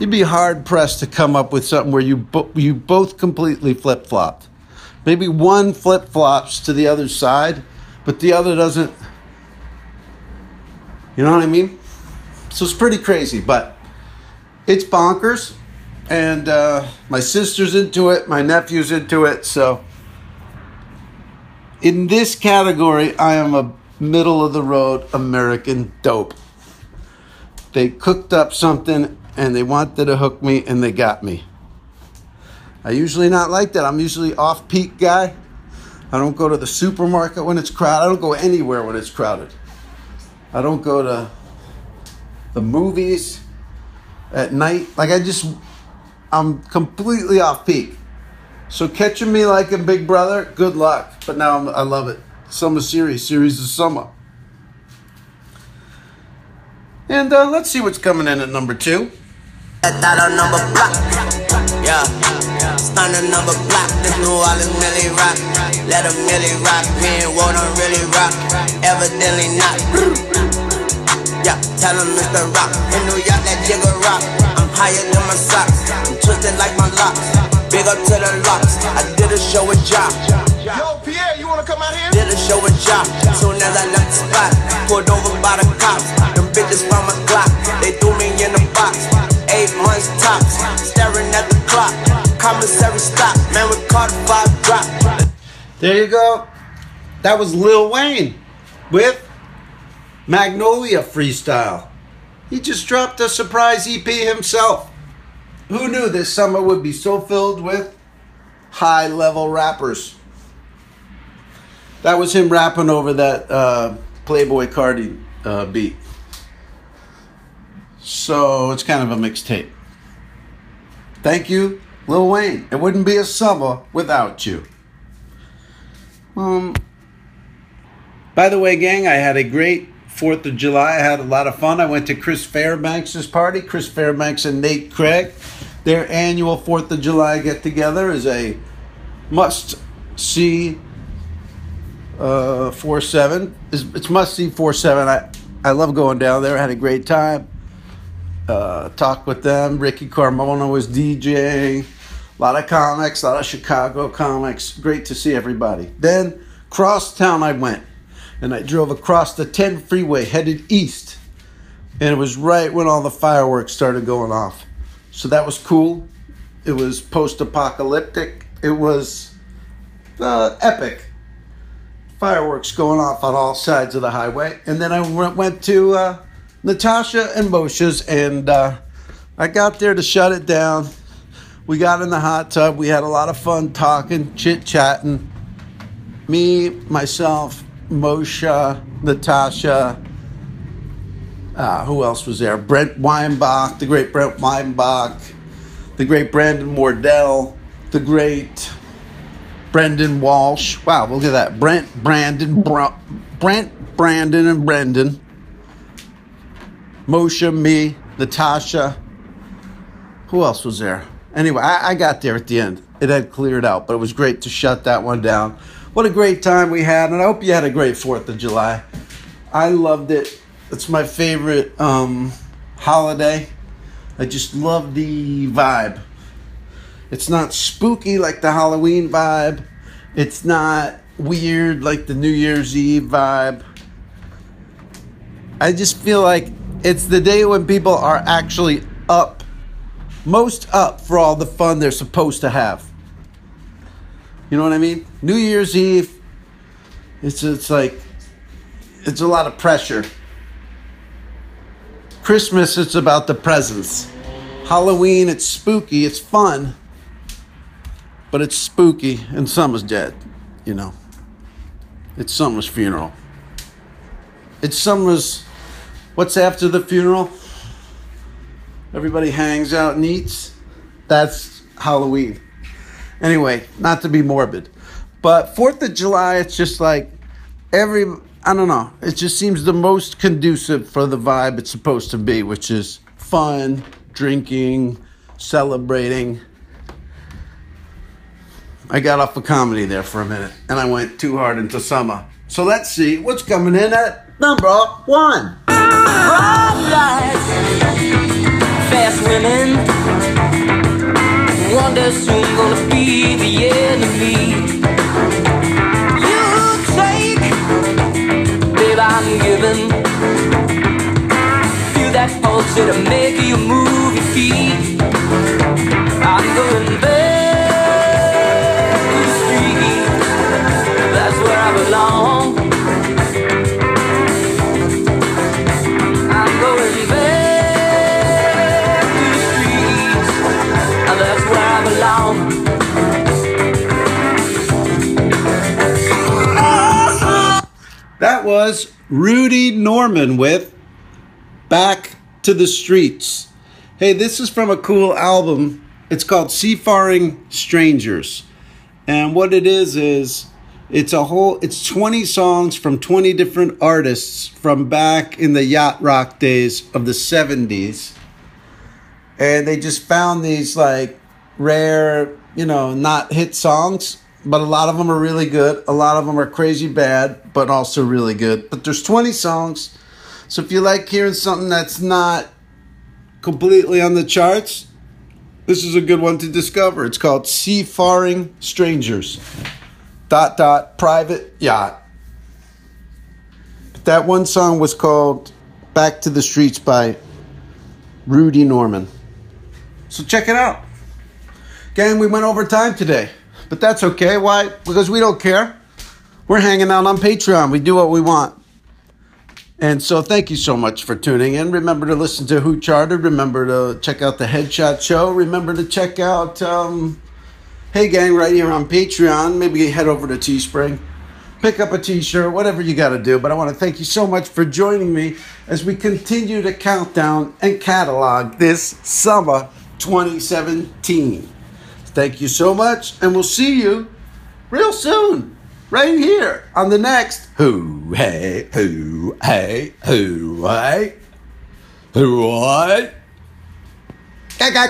You'd 0.02 0.10
be 0.10 0.24
hard 0.24 0.66
pressed 0.66 1.00
to 1.02 1.06
come 1.06 1.36
up 1.36 1.54
with 1.54 1.64
something 1.64 1.92
where 1.92 2.02
you 2.02 2.18
bo- 2.18 2.50
you 2.56 2.74
both 2.74 3.20
completely 3.20 3.76
flip 3.76 4.08
flopped. 4.08 4.48
Maybe 5.06 5.28
one 5.28 5.76
flip 5.76 6.10
flops 6.10 6.60
to 6.62 6.74
the 6.74 6.88
other 6.88 7.08
side, 7.08 7.62
but 8.04 8.20
the 8.20 8.34
other 8.34 8.56
doesn't. 8.56 8.92
You 11.16 11.24
know 11.24 11.30
what 11.30 11.44
I 11.44 11.46
mean? 11.46 11.78
So 12.50 12.66
it's 12.66 12.74
pretty 12.74 12.98
crazy, 12.98 13.40
but 13.40 13.78
it's 14.66 14.84
bonkers. 14.84 15.54
And 16.10 16.50
uh, 16.50 16.88
my 17.08 17.20
sister's 17.20 17.76
into 17.76 18.10
it, 18.10 18.28
my 18.28 18.42
nephew's 18.42 18.92
into 18.92 19.26
it. 19.26 19.46
So 19.46 19.86
in 21.84 22.08
this 22.08 22.34
category, 22.34 23.16
I 23.20 23.36
am 23.36 23.54
a 23.54 23.72
middle 24.00 24.44
of 24.44 24.52
the 24.52 24.64
road 24.64 25.08
American 25.14 25.92
dope. 26.02 26.34
They 27.74 27.90
cooked 27.90 28.34
up 28.34 28.52
something 28.52 29.16
and 29.38 29.56
they 29.56 29.64
wanted 29.64 30.06
to 30.06 30.18
hook 30.18 30.42
me 30.42 30.64
and 30.66 30.84
they 30.84 30.92
got 30.92 31.24
me. 31.24 31.44
I 32.84 32.92
usually 32.92 33.30
not 33.30 33.50
like 33.50 33.74
that. 33.74 33.86
I'm 33.86 34.00
usually 34.00 34.36
off 34.36 34.68
peak 34.68 34.98
guy. 34.98 35.36
I 36.12 36.18
don't 36.18 36.36
go 36.36 36.50
to 36.50 36.58
the 36.58 36.68
supermarket 36.68 37.46
when 37.46 37.58
it's 37.58 37.70
crowded. 37.70 38.06
I 38.06 38.10
don't 38.10 38.22
go 38.22 38.34
anywhere 38.34 38.84
when 38.84 38.96
it's 38.96 39.10
crowded. 39.10 39.54
I 40.54 40.62
don't 40.62 40.82
go 40.82 41.02
to 41.04 41.32
the 42.54 42.62
movies 42.62 43.40
at 44.34 44.52
night. 44.52 44.88
Like 44.98 45.10
I 45.10 45.20
just 45.20 45.46
I'm 46.32 46.64
completely 46.64 47.40
off 47.40 47.66
peak. 47.66 47.98
So 48.68 48.88
catching 48.88 49.32
me 49.32 49.46
like 49.46 49.72
a 49.72 49.78
Big 49.78 50.08
Brother, 50.08 50.46
good 50.56 50.76
luck. 50.76 51.24
But 51.26 51.38
now 51.38 51.58
I'm, 51.58 51.70
I 51.70 51.82
love 51.82 52.08
it. 52.08 52.20
Summer 52.50 52.82
series, 52.82 53.26
series 53.26 53.60
of 53.60 53.66
summer. 53.68 54.08
And 57.08 57.32
uh, 57.32 57.50
let's 57.50 57.70
see 57.70 57.82
what's 57.82 57.98
coming 57.98 58.28
in 58.28 58.40
at 58.40 58.50
number 58.50 58.74
two. 58.74 59.12
That 59.82 60.22
a 60.22 60.30
number 60.38 60.62
block. 60.78 60.94
Yeah. 61.82 62.06
Stunner 62.78 63.26
number 63.34 63.58
block. 63.66 63.90
This 64.06 64.14
New 64.22 64.30
Orleans 64.30 64.70
Millie 64.78 65.10
rock. 65.18 65.34
Let 65.90 66.06
a 66.06 66.14
Millie 66.30 66.54
rock. 66.62 66.86
Me 67.02 67.26
and 67.26 67.34
Won't 67.34 67.58
really 67.82 68.06
rock. 68.14 68.30
Evidently 68.86 69.50
not. 69.58 69.82
Yeah. 71.42 71.58
Tell 71.82 71.98
him 71.98 72.14
Mr. 72.14 72.46
Rock. 72.54 72.70
In 72.94 73.02
New 73.10 73.26
York, 73.26 73.42
that 73.42 73.58
jigger 73.66 73.90
rock. 74.06 74.22
I'm 74.54 74.70
higher 74.78 75.02
than 75.02 75.24
my 75.26 75.34
socks. 75.34 75.90
I'm 75.90 76.14
twisted 76.22 76.54
like 76.62 76.78
my 76.78 76.86
locks. 77.02 77.34
Big 77.74 77.90
up 77.90 77.98
to 77.98 78.16
the 78.22 78.32
locks. 78.46 78.78
I 78.86 79.02
did 79.18 79.34
a 79.34 79.40
show 79.42 79.66
with 79.66 79.82
Jock. 79.82 80.14
Yo, 80.62 81.02
Pierre, 81.02 81.42
you 81.42 81.50
wanna 81.50 81.66
come 81.66 81.82
out 81.82 81.98
here? 81.98 82.14
Did 82.14 82.30
a 82.30 82.38
show 82.38 82.62
with 82.62 82.78
Jock. 82.86 83.10
Soon 83.34 83.58
as 83.58 83.74
I 83.74 83.90
left 83.90 84.14
the 84.14 84.30
spot, 84.30 84.52
pulled 84.86 85.10
over 85.10 85.34
by 85.42 85.58
the 85.58 85.66
cops. 85.82 86.06
Them 86.38 86.46
bitches 86.54 86.86
found 86.86 87.10
my 87.10 87.18
Glock. 87.26 87.50
They 87.82 87.98
threw 87.98 88.14
me 88.22 88.30
in 88.38 88.54
the 88.54 88.62
box. 88.78 89.31
Eight 89.62 89.78
months 89.78 90.08
tops. 90.20 90.58
Staring 90.90 91.28
at 91.36 91.48
the 91.48 91.64
clock. 91.68 91.94
Commissary 92.40 92.98
stop. 92.98 93.38
Man, 93.54 93.70
we 93.70 93.76
caught 93.90 94.10
five 94.26 94.50
drop. 94.64 95.30
There 95.80 95.98
you 96.04 96.08
go. 96.08 96.48
That 97.22 97.38
was 97.38 97.54
Lil 97.54 97.92
Wayne 97.92 98.40
with 98.90 99.24
Magnolia 100.26 101.04
Freestyle. 101.04 101.88
He 102.50 102.60
just 102.60 102.88
dropped 102.88 103.20
a 103.20 103.30
surprise 103.30 103.88
EP 103.88 104.04
himself. 104.04 104.92
Who 105.68 105.90
knew 105.90 106.10
this 106.10 106.34
summer 106.34 106.60
would 106.60 106.82
be 106.82 106.92
so 106.92 107.22
filled 107.22 107.62
with 107.62 107.96
high 108.72 109.10
level 109.10 109.50
rappers? 109.50 110.16
That 112.02 112.16
was 112.16 112.36
him 112.36 112.50
rapping 112.50 112.90
over 112.90 113.14
that 113.14 113.52
uh, 113.52 113.98
Playboi 114.26 114.74
Carti 114.74 115.24
uh, 115.46 115.68
beat. 115.68 115.96
So 118.02 118.72
it's 118.72 118.84
kind 118.84 119.04
of 119.04 119.18
a 119.18 119.22
mixtape. 119.22 119.70
Thank 121.22 121.50
you, 121.50 121.82
Lil 122.08 122.28
Wayne. 122.30 122.68
It 122.72 122.80
wouldn't 122.80 123.06
be 123.06 123.16
a 123.16 123.26
summer 123.26 123.82
without 123.94 124.46
you. 124.46 124.64
Um, 126.36 126.76
by 128.34 128.50
the 128.50 128.58
way, 128.58 128.76
gang, 128.76 129.08
I 129.08 129.14
had 129.14 129.38
a 129.38 129.44
great 129.44 129.90
Fourth 130.08 130.46
of 130.46 130.58
July. 130.58 130.98
I 130.98 131.00
had 131.00 131.20
a 131.20 131.24
lot 131.24 131.48
of 131.48 131.58
fun. 131.58 131.80
I 131.80 131.86
went 131.86 132.06
to 132.08 132.16
Chris 132.16 132.46
Fairbanks' 132.46 133.26
party. 133.28 133.62
Chris 133.62 133.88
Fairbanks 133.88 134.46
and 134.46 134.62
Nate 134.62 134.92
Craig. 134.92 135.32
Their 135.84 136.12
annual 136.12 136.58
Fourth 136.58 136.92
of 136.92 137.02
July 137.02 137.40
get 137.40 137.64
together 137.64 138.12
is 138.12 138.28
a 138.28 138.58
must 139.30 139.80
see. 140.16 140.80
Uh, 142.20 142.70
four 142.72 143.02
seven. 143.02 143.56
It's, 143.72 143.84
it's 143.96 144.10
must 144.10 144.36
see 144.36 144.50
four 144.50 144.74
seven. 144.74 145.08
I 145.08 145.32
I 145.64 145.72
love 145.72 145.96
going 145.96 146.20
down 146.20 146.44
there. 146.44 146.58
I 146.58 146.62
had 146.62 146.70
a 146.70 146.76
great 146.76 147.06
time. 147.06 147.48
Uh, 148.48 148.90
talked 148.90 149.28
with 149.28 149.44
them. 149.44 149.80
Ricky 149.80 150.08
Carmona 150.08 150.70
was 150.70 150.88
DJ. 150.88 151.84
A 151.84 152.42
lot 152.42 152.56
of 152.56 152.68
comics, 152.68 153.22
a 153.22 153.30
lot 153.30 153.40
of 153.40 153.46
Chicago 153.46 154.10
comics. 154.10 154.78
Great 154.78 155.06
to 155.06 155.16
see 155.16 155.36
everybody. 155.36 155.92
Then 156.00 156.44
cross 156.70 157.16
town 157.16 157.44
I 157.44 157.52
went, 157.52 157.84
and 158.42 158.54
I 158.54 158.64
drove 158.64 158.90
across 158.90 159.36
the 159.36 159.46
10 159.46 159.80
freeway 159.82 160.26
headed 160.26 160.64
east, 160.72 161.18
and 162.00 162.10
it 162.10 162.18
was 162.18 162.38
right 162.38 162.74
when 162.74 162.88
all 162.88 163.04
the 163.04 163.12
fireworks 163.12 163.74
started 163.74 164.06
going 164.06 164.32
off. 164.32 164.66
So 165.12 165.28
that 165.28 165.46
was 165.46 165.60
cool. 165.60 166.08
It 166.66 166.72
was 166.72 167.00
post-apocalyptic. 167.00 168.48
It 168.64 168.72
was 168.72 169.36
uh, 170.20 170.58
epic. 170.62 171.06
Fireworks 172.20 172.72
going 172.72 173.00
off 173.00 173.24
on 173.24 173.36
all 173.36 173.54
sides 173.56 173.94
of 173.94 174.02
the 174.02 174.12
highway, 174.12 174.60
and 174.66 174.82
then 174.82 174.92
I 174.92 175.08
went, 175.08 175.36
went 175.36 175.64
to 175.64 175.94
uh, 175.94 176.18
Natasha 176.64 177.32
and 177.36 177.50
Moshe's, 177.50 178.02
and 178.02 178.48
uh, 178.48 178.78
I 179.38 179.48
got 179.48 179.80
there 179.80 179.96
to 179.96 180.04
shut 180.04 180.32
it 180.32 180.46
down. 180.46 180.88
We 181.66 181.78
got 181.78 182.02
in 182.02 182.10
the 182.10 182.20
hot 182.20 182.52
tub. 182.52 182.78
We 182.78 182.88
had 182.88 183.04
a 183.04 183.08
lot 183.08 183.30
of 183.30 183.38
fun 183.38 183.74
talking, 183.74 184.36
chit 184.36 184.64
chatting. 184.66 185.32
Me, 186.28 186.70
myself, 186.70 187.64
Moshe, 187.90 189.04
Natasha. 189.04 190.02
Uh, 191.56 191.86
who 191.86 192.04
else 192.04 192.26
was 192.28 192.40
there? 192.40 192.58
Brent 192.58 192.98
Weinbach, 193.00 193.80
the 193.80 193.86
great 193.86 194.14
Brent 194.14 194.40
Weinbach, 194.40 195.20
the 195.98 196.06
great 196.06 196.32
Brandon 196.32 196.76
Wardell, 196.76 197.58
the 197.90 198.00
great 198.00 198.72
Brendan 199.72 200.22
Walsh. 200.22 200.78
Wow, 200.86 201.08
look 201.08 201.24
at 201.24 201.32
that. 201.32 201.60
Brent, 201.60 202.04
Brandon, 202.04 202.62
Br- 202.62 202.86
Brent, 203.40 203.98
Brandon, 203.98 204.48
and 204.48 204.66
Brendan. 204.66 205.20
Moshe, 207.08 207.54
me, 207.54 207.96
Natasha. 208.18 208.98
Who 210.28 210.44
else 210.44 210.64
was 210.64 210.80
there? 210.80 211.06
Anyway, 211.34 211.62
I, 211.62 211.90
I 211.90 211.96
got 211.96 212.22
there 212.22 212.36
at 212.36 212.48
the 212.48 212.60
end. 212.60 212.84
It 213.00 213.10
had 213.10 213.32
cleared 213.32 213.66
out, 213.66 213.88
but 213.88 213.96
it 213.96 213.98
was 213.98 214.14
great 214.14 214.42
to 214.42 214.50
shut 214.50 214.84
that 214.84 215.04
one 215.04 215.22
down. 215.22 215.58
What 215.94 216.06
a 216.06 216.10
great 216.10 216.42
time 216.42 216.70
we 216.70 216.84
had, 216.84 217.12
and 217.12 217.22
I 217.22 217.26
hope 217.26 217.44
you 217.44 217.54
had 217.54 217.64
a 217.64 217.70
great 217.70 217.96
4th 217.96 218.30
of 218.30 218.38
July. 218.38 218.84
I 219.52 219.70
loved 219.70 220.12
it. 220.12 220.40
It's 220.72 220.88
my 220.88 221.04
favorite 221.04 221.80
um, 221.82 222.32
holiday. 222.78 223.50
I 224.20 224.26
just 224.26 224.54
love 224.54 224.94
the 224.94 225.48
vibe. 225.48 226.00
It's 227.10 227.28
not 227.28 227.54
spooky 227.54 228.20
like 228.20 228.42
the 228.42 228.52
Halloween 228.52 229.10
vibe. 229.10 229.66
It's 230.16 230.46
not 230.46 231.00
weird 231.18 231.84
like 231.84 232.06
the 232.06 232.14
New 232.14 232.30
Year's 232.30 232.78
Eve 232.78 233.04
vibe. 233.04 233.64
I 235.60 235.74
just 235.74 235.98
feel 235.98 236.22
like 236.22 236.48
it's 236.84 237.06
the 237.06 237.22
day 237.22 237.46
when 237.46 237.66
people 237.66 237.94
are 237.94 238.24
actually 238.26 238.84
up, 239.10 239.44
most 240.26 240.68
up 240.74 241.02
for 241.02 241.18
all 241.18 241.36
the 241.36 241.46
fun 241.46 241.80
they're 241.80 241.92
supposed 241.92 242.42
to 242.42 242.50
have. 242.50 242.90
You 244.50 244.58
know 244.58 244.64
what 244.64 244.74
I 244.74 244.78
mean? 244.78 245.06
New 245.22 245.36
Year's 245.36 245.78
Eve, 245.78 246.22
it's 247.22 247.44
it's 247.44 247.70
like 247.70 248.00
it's 249.06 249.22
a 249.22 249.28
lot 249.28 249.48
of 249.48 249.58
pressure. 249.58 250.04
Christmas, 252.24 252.78
it's 252.78 252.96
about 252.96 253.28
the 253.28 253.34
presents. 253.34 254.12
Halloween, 254.66 255.28
it's 255.28 255.46
spooky, 255.46 256.06
it's 256.06 256.20
fun, 256.20 256.76
but 258.30 258.42
it's 258.42 258.56
spooky, 258.56 259.26
and 259.32 259.50
summer's 259.50 259.84
dead, 259.84 260.14
you 260.66 260.74
know. 260.74 260.94
It's 262.18 262.32
summer's 262.32 262.68
funeral. 262.68 263.12
It's 264.62 264.78
summer's, 264.78 265.44
what's 266.16 266.38
after 266.38 266.68
the 266.68 266.82
funeral? 266.82 267.32
Everybody 268.94 269.32
hangs 269.32 269.74
out 269.74 269.96
and 269.96 270.06
eats. 270.06 270.54
That's 271.08 271.64
Halloween. 271.78 272.40
Anyway, 273.22 273.64
not 273.80 274.02
to 274.02 274.10
be 274.10 274.22
morbid, 274.22 274.70
but 275.22 275.56
Fourth 275.56 275.82
of 275.84 275.94
July, 275.94 276.38
it's 276.38 276.58
just 276.58 276.80
like 276.80 277.12
every 277.72 278.06
I 278.44 278.56
don't 278.56 278.68
know. 278.68 278.92
It 279.04 279.16
just 279.16 279.38
seems 279.38 279.64
the 279.66 279.74
most 279.74 280.18
conducive 280.18 280.90
for 280.90 281.06
the 281.06 281.18
vibe 281.18 281.60
it's 281.60 281.70
supposed 281.70 282.10
to 282.12 282.18
be, 282.18 282.42
which 282.42 282.72
is 282.72 283.00
fun, 283.16 283.84
drinking, 284.14 284.98
celebrating. 285.38 286.40
I 288.90 289.00
got 289.00 289.20
off 289.20 289.38
of 289.38 289.44
comedy 289.44 289.86
there 289.86 290.02
for 290.02 290.22
a 290.22 290.26
minute, 290.26 290.52
and 290.70 290.80
I 290.80 290.90
went 290.90 291.20
too 291.20 291.38
hard 291.38 291.60
into 291.60 291.80
summer. 291.80 292.26
So 292.48 292.64
let's 292.64 292.90
see 292.90 293.20
what's 293.20 293.44
coming 293.44 293.76
in 293.76 293.94
at 293.94 294.40
number 294.40 294.74
one. 295.06 295.58
Bright 296.22 296.78
lights, 296.96 297.48
fast 298.92 299.20
women. 299.28 299.70
Day 301.94 302.12
soon 302.12 302.44
gonna 302.56 302.90
be 302.90 303.36
the 303.36 303.52
enemy. 303.90 304.40
You 306.26 306.44
take, 306.96 307.44
babe, 308.78 309.00
I'm 309.00 309.28
giving. 309.46 309.82
Feel 311.94 312.12
that 312.18 312.32
pulse, 312.42 312.78
it'll 312.78 313.04
make 313.04 313.38
you 313.42 313.58
move 313.58 314.14
your 314.16 314.28
feet. 314.34 315.02
I'm 316.24 316.46
going 316.56 317.02
back 317.02 317.21
That 338.42 338.48
was 338.48 338.92
Rudy 339.08 339.70
Norman 339.70 340.36
with 340.36 340.74
Back 341.70 342.16
to 342.42 342.56
the 342.56 342.66
Streets. 342.66 343.50
Hey, 344.00 344.14
this 344.14 344.40
is 344.40 344.50
from 344.50 344.72
a 344.72 344.78
cool 344.78 345.16
album. 345.16 345.88
It's 346.10 346.24
called 346.24 346.52
Seafaring 346.52 347.46
Strangers. 347.50 348.44
And 349.06 349.36
what 349.36 349.54
it 349.54 349.68
is 349.68 349.96
is 349.96 350.48
it's 350.90 351.14
a 351.14 351.26
whole 351.26 351.60
it's 351.60 351.86
20 351.86 352.26
songs 352.26 352.76
from 352.76 352.98
20 352.98 353.32
different 353.34 353.78
artists 353.80 354.48
from 354.48 354.90
back 354.90 355.38
in 355.38 355.54
the 355.54 355.64
yacht 355.64 356.02
rock 356.02 356.40
days 356.40 356.90
of 356.96 357.06
the 357.06 357.12
70s. 357.12 358.18
And 359.38 359.68
they 359.68 359.80
just 359.80 360.02
found 360.02 360.44
these 360.44 360.76
like 360.76 361.20
rare, 361.60 362.36
you 362.56 362.66
know, 362.66 362.96
not 362.96 363.34
hit 363.34 363.54
songs, 363.54 364.21
but 364.46 364.62
a 364.62 364.66
lot 364.66 364.90
of 364.90 364.98
them 364.98 365.10
are 365.12 365.20
really 365.20 365.48
good. 365.50 365.84
A 365.88 365.94
lot 365.94 366.18
of 366.18 366.26
them 366.26 366.40
are 366.40 366.48
crazy 366.48 366.88
bad, 366.88 367.54
but 367.54 367.70
also 367.70 368.04
really 368.04 368.34
good. 368.34 368.70
But 368.70 368.84
there's 368.84 369.04
20 369.04 369.32
songs. 369.32 369.98
So 370.48 370.62
if 370.62 370.72
you 370.72 370.82
like 370.82 371.08
hearing 371.08 371.34
something 371.34 371.70
that's 371.70 372.00
not 372.02 372.48
completely 373.42 374.02
on 374.02 374.16
the 374.16 374.24
charts, 374.24 374.88
this 375.66 375.84
is 375.84 375.96
a 375.96 376.02
good 376.02 376.20
one 376.20 376.38
to 376.40 376.50
discover. 376.52 377.06
It's 377.06 377.18
called 377.18 377.48
Seafaring 377.48 378.56
Strangers. 378.60 379.40
Dot 380.28 380.58
dot 380.58 380.98
private 380.98 381.54
yacht. 381.60 382.02
But 383.94 384.06
That 384.06 384.26
one 384.26 384.46
song 384.46 384.80
was 384.80 384.94
called 384.94 385.52
Back 385.94 386.22
to 386.22 386.30
the 386.30 386.42
Streets 386.42 386.80
by 386.80 387.18
Rudy 388.26 388.64
Norman. 388.64 389.08
So 390.10 390.24
check 390.24 390.48
it 390.48 390.56
out. 390.56 390.84
Gang, 391.96 392.18
we 392.20 392.28
went 392.28 392.46
over 392.46 392.66
time 392.66 392.96
today, 392.96 393.30
but 393.72 393.80
that's 393.80 394.04
okay. 394.04 394.38
Why? 394.38 394.68
Because 394.84 395.10
we 395.10 395.22
don't 395.22 395.40
care. 395.40 395.80
We're 396.50 396.60
hanging 396.60 396.92
out 396.92 397.06
on 397.06 397.16
Patreon. 397.16 397.72
We 397.72 397.80
do 397.80 397.96
what 397.96 398.10
we 398.10 398.20
want. 398.20 398.62
And 399.80 400.04
so 400.04 400.22
thank 400.22 400.50
you 400.50 400.58
so 400.58 400.76
much 400.76 401.06
for 401.06 401.16
tuning 401.16 401.54
in. 401.54 401.72
Remember 401.72 402.06
to 402.08 402.14
listen 402.14 402.46
to 402.48 402.60
Who 402.60 402.82
Charted. 402.82 403.24
Remember 403.24 403.66
to 403.66 403.98
check 404.02 404.22
out 404.22 404.40
the 404.40 404.46
Headshot 404.46 405.00
Show. 405.00 405.32
Remember 405.32 405.74
to 405.74 405.86
check 405.86 406.20
out 406.20 406.62
um, 406.62 407.22
Hey 407.94 408.10
Gang 408.10 408.36
right 408.36 408.52
here 408.52 408.70
on 408.70 408.90
Patreon. 408.90 409.58
Maybe 409.58 409.90
head 409.90 410.10
over 410.10 410.28
to 410.28 410.34
Teespring. 410.34 411.00
Pick 411.62 411.80
up 411.80 411.94
a 411.94 411.98
t-shirt, 411.98 412.52
whatever 412.52 412.82
you 412.82 412.94
got 412.94 413.10
to 413.10 413.24
do. 413.24 413.40
But 413.40 413.52
I 413.52 413.54
want 413.54 413.70
to 413.70 413.76
thank 413.76 414.00
you 414.00 414.06
so 414.06 414.28
much 414.28 414.50
for 414.50 414.66
joining 414.66 415.14
me 415.14 415.38
as 415.68 415.86
we 415.86 415.96
continue 415.96 416.62
to 416.62 416.74
count 416.74 417.14
down 417.14 417.56
and 417.62 417.80
catalog 417.80 418.58
this 418.58 419.00
summer 419.04 419.70
2017. 420.00 421.61
Thank 422.14 422.42
you 422.42 422.48
so 422.48 422.74
much, 422.74 423.22
and 423.22 423.34
we'll 423.34 423.44
see 423.44 423.82
you 423.82 424.08
real 424.70 424.92
soon, 424.92 425.56
right 425.90 426.18
here 426.18 426.66
on 426.76 426.90
the 426.90 426.98
next 426.98 427.50
Who 427.56 428.14
Hey 428.14 428.68
Who 428.74 429.38
Hey 429.42 429.94
Who 430.06 430.68
Hey 430.68 431.16
Who 432.14 432.42
Hey. 432.42 433.14
Gag, 434.58 434.74
gag. 434.74 434.90